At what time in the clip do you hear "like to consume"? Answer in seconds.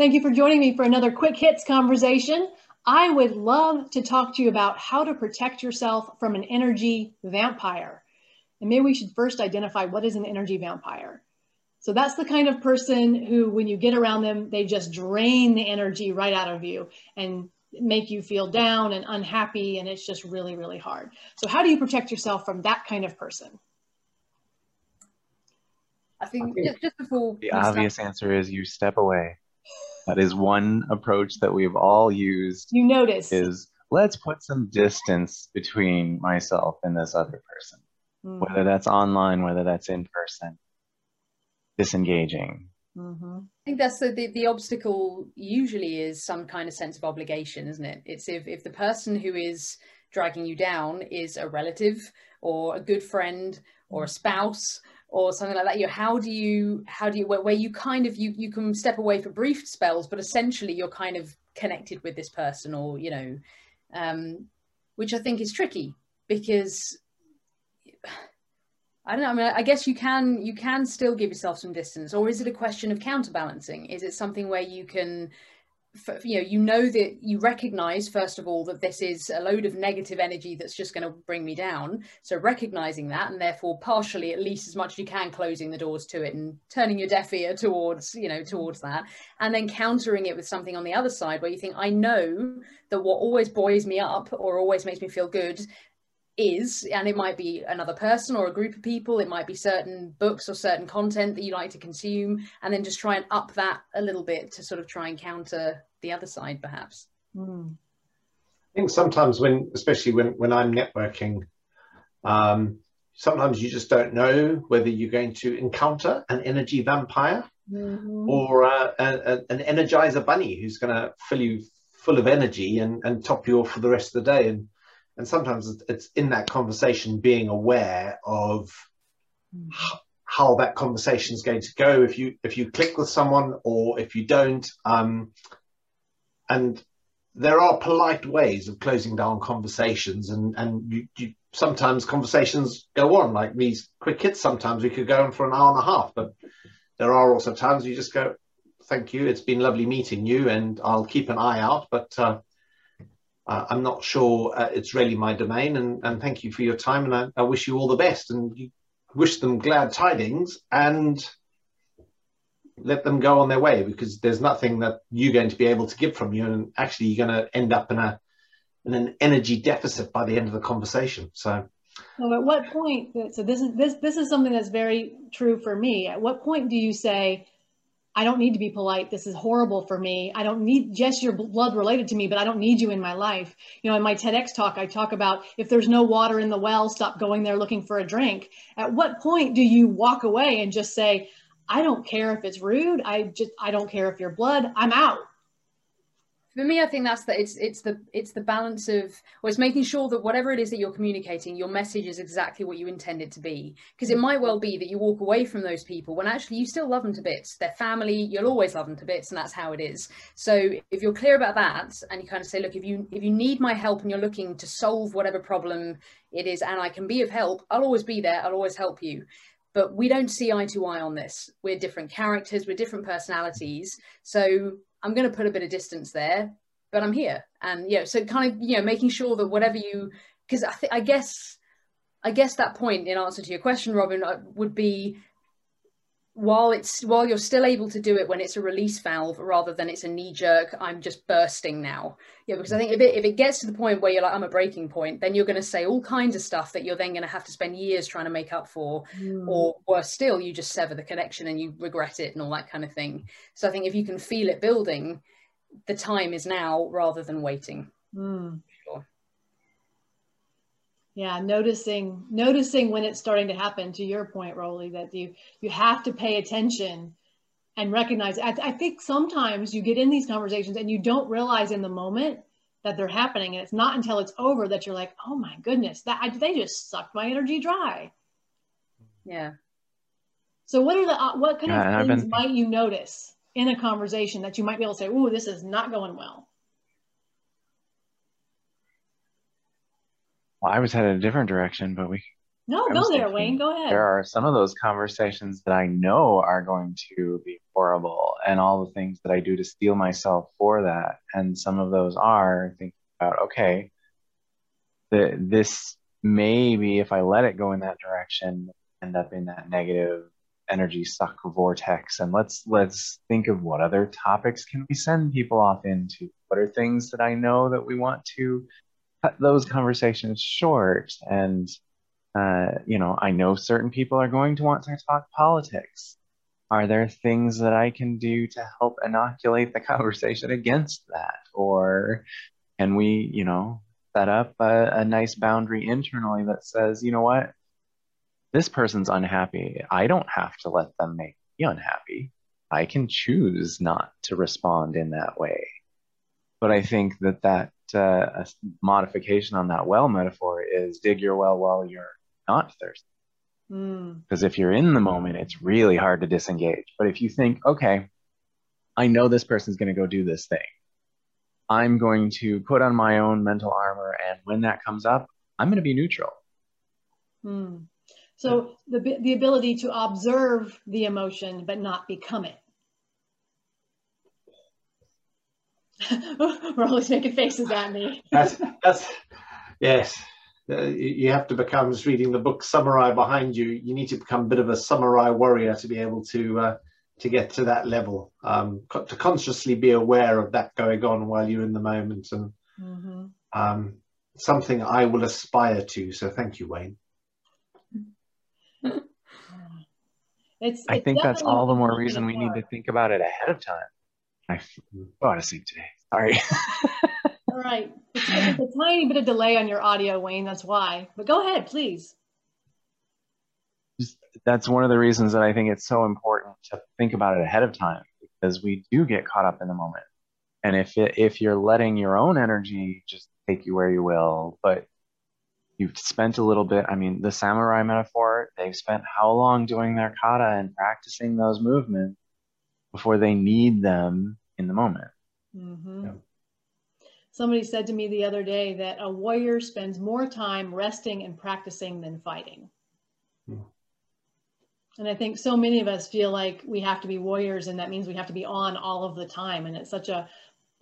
101.52-102.42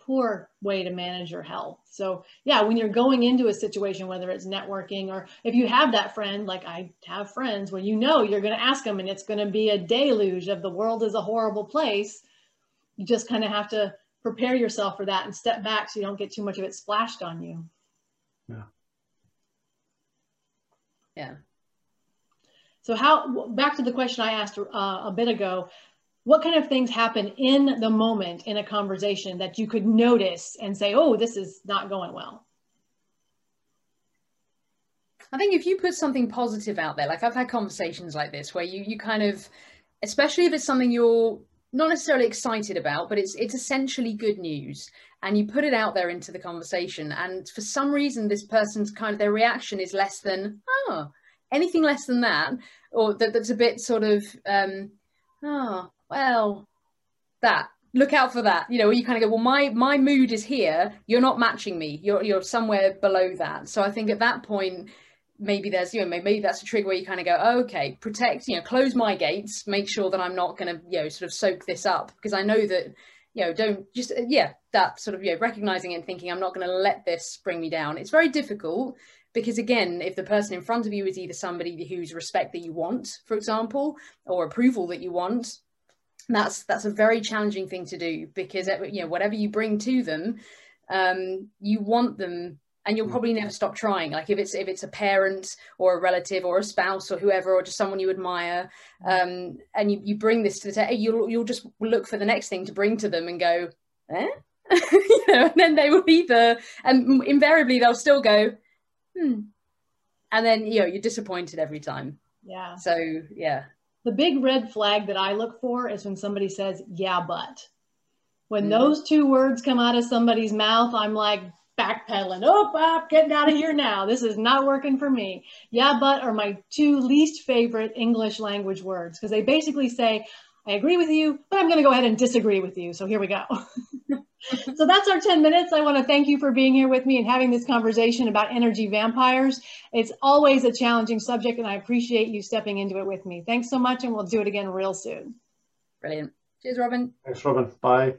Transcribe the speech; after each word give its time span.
poor 0.08 0.48
way 0.62 0.82
to 0.84 0.90
manage 0.90 1.30
your 1.30 1.42
health. 1.42 1.80
So 1.84 2.24
yeah, 2.44 2.62
when 2.62 2.78
you're 2.78 2.88
going 2.88 3.24
into 3.24 3.48
a 3.48 3.54
situation, 3.54 4.08
whether 4.08 4.30
it's 4.30 4.46
networking 4.46 5.08
or 5.08 5.28
if 5.44 5.54
you 5.54 5.68
have 5.68 5.92
that 5.92 6.14
friend, 6.14 6.46
like 6.46 6.64
I 6.64 6.92
have 7.04 7.34
friends 7.34 7.70
where 7.70 7.82
you 7.82 7.94
know 7.94 8.22
you're 8.22 8.40
going 8.40 8.56
to 8.56 8.64
ask 8.64 8.84
them 8.84 9.00
and 9.00 9.08
it's 9.08 9.22
going 9.22 9.38
to 9.38 9.52
be 9.52 9.68
a 9.68 9.78
deluge 9.78 10.48
of 10.48 10.62
the 10.62 10.70
world 10.70 11.02
is 11.02 11.14
a 11.14 11.20
horrible 11.20 11.64
place. 11.64 12.22
You 12.98 13.06
just 13.06 13.28
kind 13.28 13.42
of 13.42 13.50
have 13.50 13.70
to 13.70 13.94
prepare 14.22 14.54
yourself 14.54 14.98
for 14.98 15.06
that 15.06 15.24
and 15.24 15.34
step 15.34 15.64
back 15.64 15.88
so 15.88 16.00
you 16.00 16.06
don't 16.06 16.18
get 16.18 16.32
too 16.32 16.42
much 16.42 16.58
of 16.58 16.64
it 16.64 16.74
splashed 16.74 17.22
on 17.22 17.42
you. 17.42 17.64
Yeah. 18.48 18.62
Yeah. 21.16 21.34
So 22.82 22.94
how, 22.94 23.48
back 23.48 23.76
to 23.76 23.82
the 23.82 23.92
question 23.92 24.24
I 24.24 24.32
asked 24.32 24.58
uh, 24.58 24.62
a 24.72 25.12
bit 25.14 25.28
ago, 25.28 25.70
what 26.24 26.42
kind 26.42 26.56
of 26.56 26.68
things 26.68 26.90
happen 26.90 27.28
in 27.38 27.80
the 27.80 27.88
moment 27.88 28.46
in 28.46 28.56
a 28.56 28.64
conversation 28.64 29.38
that 29.38 29.58
you 29.58 29.66
could 29.66 29.86
notice 29.86 30.56
and 30.60 30.76
say, 30.76 30.94
oh, 30.94 31.16
this 31.16 31.36
is 31.36 31.60
not 31.64 31.88
going 31.88 32.12
well? 32.12 32.46
I 35.32 35.38
think 35.38 35.54
if 35.54 35.66
you 35.66 35.76
put 35.76 35.94
something 35.94 36.28
positive 36.28 36.78
out 36.78 36.96
there, 36.96 37.06
like 37.06 37.22
I've 37.22 37.34
had 37.34 37.48
conversations 37.48 38.14
like 38.14 38.32
this 38.32 38.54
where 38.54 38.64
you 38.64 38.82
you 38.82 38.98
kind 38.98 39.22
of, 39.22 39.46
especially 40.02 40.46
if 40.46 40.52
it's 40.52 40.64
something 40.64 40.90
you're 40.90 41.38
not 41.72 41.88
necessarily 41.88 42.26
excited 42.26 42.76
about, 42.76 43.08
but 43.08 43.18
it's 43.18 43.34
it's 43.36 43.54
essentially 43.54 44.14
good 44.14 44.38
news. 44.38 44.90
And 45.22 45.36
you 45.36 45.46
put 45.46 45.64
it 45.64 45.74
out 45.74 45.94
there 45.94 46.10
into 46.10 46.30
the 46.30 46.38
conversation, 46.38 47.12
and 47.12 47.48
for 47.48 47.60
some 47.60 47.90
reason, 47.92 48.28
this 48.28 48.46
person's 48.46 48.90
kind 48.90 49.12
of 49.12 49.18
their 49.18 49.32
reaction 49.32 49.80
is 49.80 49.92
less 49.92 50.20
than 50.20 50.60
oh, 50.88 51.10
anything 51.52 51.82
less 51.82 52.06
than 52.06 52.20
that, 52.20 52.52
or 52.92 53.14
that, 53.14 53.32
that's 53.32 53.50
a 53.50 53.56
bit 53.56 53.80
sort 53.80 54.04
of 54.04 54.24
um, 54.46 54.92
oh 55.42 55.90
well, 56.08 56.68
that 57.42 57.68
look 57.94 58.12
out 58.12 58.32
for 58.32 58.42
that. 58.42 58.70
You 58.70 58.78
know, 58.78 58.90
you 58.90 59.04
kind 59.04 59.22
of 59.22 59.28
go, 59.28 59.34
well, 59.34 59.42
my 59.42 59.70
my 59.70 59.98
mood 59.98 60.32
is 60.32 60.44
here. 60.44 60.94
You're 61.06 61.20
not 61.20 61.38
matching 61.38 61.78
me. 61.78 62.00
You're 62.02 62.22
you're 62.22 62.42
somewhere 62.42 62.94
below 63.00 63.34
that. 63.36 63.68
So 63.68 63.82
I 63.82 63.90
think 63.90 64.10
at 64.10 64.20
that 64.20 64.42
point 64.42 64.90
maybe 65.38 65.70
there's 65.70 65.94
you 65.94 66.00
know 66.00 66.06
maybe 66.06 66.40
that's 66.40 66.62
a 66.62 66.66
trigger 66.66 66.88
where 66.88 66.96
you 66.96 67.06
kind 67.06 67.20
of 67.20 67.26
go 67.26 67.36
oh, 67.38 67.60
okay 67.60 67.96
protect 68.00 68.48
you 68.48 68.56
know 68.56 68.62
close 68.62 68.94
my 68.94 69.14
gates 69.14 69.66
make 69.66 69.88
sure 69.88 70.10
that 70.10 70.20
i'm 70.20 70.34
not 70.34 70.56
going 70.56 70.74
to 70.74 70.82
you 70.88 71.02
know 71.02 71.08
sort 71.08 71.26
of 71.28 71.32
soak 71.32 71.64
this 71.66 71.86
up. 71.86 72.12
Because 72.16 72.32
i 72.32 72.42
know 72.42 72.66
that 72.66 72.94
you 73.34 73.44
know 73.44 73.52
don't 73.52 73.92
just 73.94 74.10
uh, 74.10 74.22
yeah 74.28 74.52
that 74.72 75.00
sort 75.00 75.14
of 75.14 75.22
you 75.22 75.32
know 75.32 75.38
recognizing 75.38 75.94
and 75.94 76.04
thinking 76.04 76.30
i'm 76.30 76.40
not 76.40 76.54
going 76.54 76.66
to 76.66 76.72
let 76.72 77.04
this 77.04 77.38
bring 77.44 77.60
me 77.60 77.70
down. 77.70 77.98
It's 77.98 78.10
very 78.10 78.28
difficult 78.28 78.96
because 79.32 79.58
again 79.58 80.00
if 80.02 80.16
the 80.16 80.22
person 80.22 80.54
in 80.54 80.62
front 80.62 80.86
of 80.86 80.92
you 80.92 81.06
is 81.06 81.18
either 81.18 81.34
somebody 81.34 81.86
whose 81.86 82.14
respect 82.14 82.52
that 82.52 82.64
you 82.64 82.72
want 82.72 83.08
for 83.26 83.36
example 83.36 83.96
or 84.26 84.44
approval 84.44 84.88
that 84.88 85.00
you 85.00 85.12
want 85.12 85.58
that's 86.28 86.64
that's 86.64 86.84
a 86.84 86.90
very 86.90 87.20
challenging 87.20 87.68
thing 87.68 87.86
to 87.86 87.98
do 87.98 88.26
because 88.34 88.68
uh, 88.68 88.82
you 88.82 89.02
know 89.02 89.08
whatever 89.08 89.34
you 89.34 89.48
bring 89.50 89.78
to 89.78 90.02
them 90.02 90.36
um, 90.90 91.48
you 91.60 91.80
want 91.80 92.16
them 92.16 92.58
and 92.88 92.96
you'll 92.96 93.06
mm. 93.06 93.10
probably 93.10 93.34
never 93.34 93.50
stop 93.50 93.76
trying 93.76 94.10
like 94.10 94.30
if 94.30 94.38
it's 94.38 94.54
if 94.54 94.66
it's 94.66 94.82
a 94.82 94.88
parent 94.88 95.56
or 95.76 95.96
a 95.96 96.00
relative 96.00 96.44
or 96.44 96.58
a 96.58 96.64
spouse 96.64 97.12
or 97.12 97.18
whoever 97.18 97.54
or 97.54 97.62
just 97.62 97.76
someone 97.76 98.00
you 98.00 98.10
admire 98.10 98.70
mm. 99.06 99.22
um, 99.22 99.58
and 99.74 99.92
you, 99.92 100.00
you 100.02 100.16
bring 100.16 100.42
this 100.42 100.58
to 100.58 100.68
the 100.68 100.74
table 100.74 100.94
you'll 100.94 101.30
you'll 101.30 101.44
just 101.44 101.66
look 101.78 102.08
for 102.08 102.16
the 102.16 102.24
next 102.24 102.48
thing 102.48 102.64
to 102.64 102.72
bring 102.72 102.96
to 102.96 103.08
them 103.08 103.28
and 103.28 103.38
go 103.38 103.68
eh? 104.10 104.26
you 104.72 105.24
know 105.28 105.44
and 105.44 105.52
then 105.56 105.74
they 105.76 105.90
will 105.90 106.02
either 106.08 106.58
and 106.82 107.22
invariably 107.24 107.78
they'll 107.78 107.94
still 107.94 108.22
go 108.22 108.52
hmm 109.16 109.40
and 110.32 110.44
then 110.44 110.66
you 110.66 110.80
know 110.80 110.86
you're 110.86 111.00
disappointed 111.00 111.58
every 111.58 111.80
time 111.80 112.18
yeah 112.44 112.74
so 112.74 112.96
yeah 113.34 113.64
the 114.04 114.12
big 114.12 114.42
red 114.42 114.72
flag 114.72 115.06
that 115.06 115.16
i 115.16 115.32
look 115.32 115.60
for 115.60 115.88
is 115.88 116.04
when 116.04 116.16
somebody 116.16 116.48
says 116.48 116.82
yeah 116.94 117.22
but 117.26 117.66
when 118.48 118.66
mm. 118.66 118.70
those 118.70 119.06
two 119.06 119.26
words 119.26 119.62
come 119.62 119.78
out 119.78 119.94
of 119.94 120.04
somebody's 120.04 120.52
mouth 120.52 120.94
i'm 120.94 121.14
like 121.14 121.42
backpedaling. 121.78 122.42
Oh, 122.44 122.72
I'm 122.74 123.08
getting 123.08 123.32
out 123.32 123.48
of 123.48 123.54
here 123.54 123.72
now. 123.72 124.06
This 124.06 124.22
is 124.22 124.36
not 124.36 124.66
working 124.66 124.98
for 124.98 125.08
me. 125.08 125.44
Yeah, 125.70 125.98
but 126.00 126.22
are 126.22 126.32
my 126.32 126.58
two 126.70 127.00
least 127.00 127.44
favorite 127.44 127.92
English 127.96 128.40
language 128.40 128.82
words 128.82 129.18
because 129.18 129.30
they 129.30 129.42
basically 129.42 129.88
say, 129.88 130.26
I 130.66 130.72
agree 130.72 130.98
with 130.98 131.08
you, 131.08 131.38
but 131.50 131.58
I'm 131.58 131.66
going 131.66 131.78
to 131.78 131.82
go 131.82 131.92
ahead 131.92 132.04
and 132.04 132.18
disagree 132.18 132.60
with 132.60 132.76
you. 132.76 132.92
So 132.92 133.06
here 133.06 133.20
we 133.20 133.26
go. 133.26 133.44
so 134.74 134.86
that's 134.86 135.08
our 135.08 135.20
10 135.20 135.40
minutes. 135.40 135.72
I 135.72 135.80
want 135.80 135.96
to 135.96 136.04
thank 136.04 136.28
you 136.28 136.38
for 136.38 136.52
being 136.52 136.74
here 136.74 136.88
with 136.88 137.06
me 137.06 137.16
and 137.16 137.26
having 137.26 137.50
this 137.50 137.64
conversation 137.64 138.28
about 138.28 138.54
energy 138.54 138.86
vampires. 138.88 139.60
It's 139.92 140.12
always 140.20 140.64
a 140.64 140.72
challenging 140.72 141.20
subject, 141.20 141.58
and 141.58 141.66
I 141.66 141.76
appreciate 141.76 142.28
you 142.28 142.42
stepping 142.42 142.78
into 142.78 142.98
it 142.98 143.06
with 143.06 143.24
me. 143.24 143.44
Thanks 143.46 143.70
so 143.70 143.78
much, 143.78 144.04
and 144.04 144.12
we'll 144.12 144.26
do 144.26 144.40
it 144.40 144.46
again 144.46 144.68
real 144.68 144.92
soon. 144.92 145.36
Brilliant. 146.02 146.32
Cheers, 146.62 146.78
Robyn. 146.78 147.12
Thanks, 147.24 147.44
Robyn. 147.44 147.70
Bye. 147.80 148.16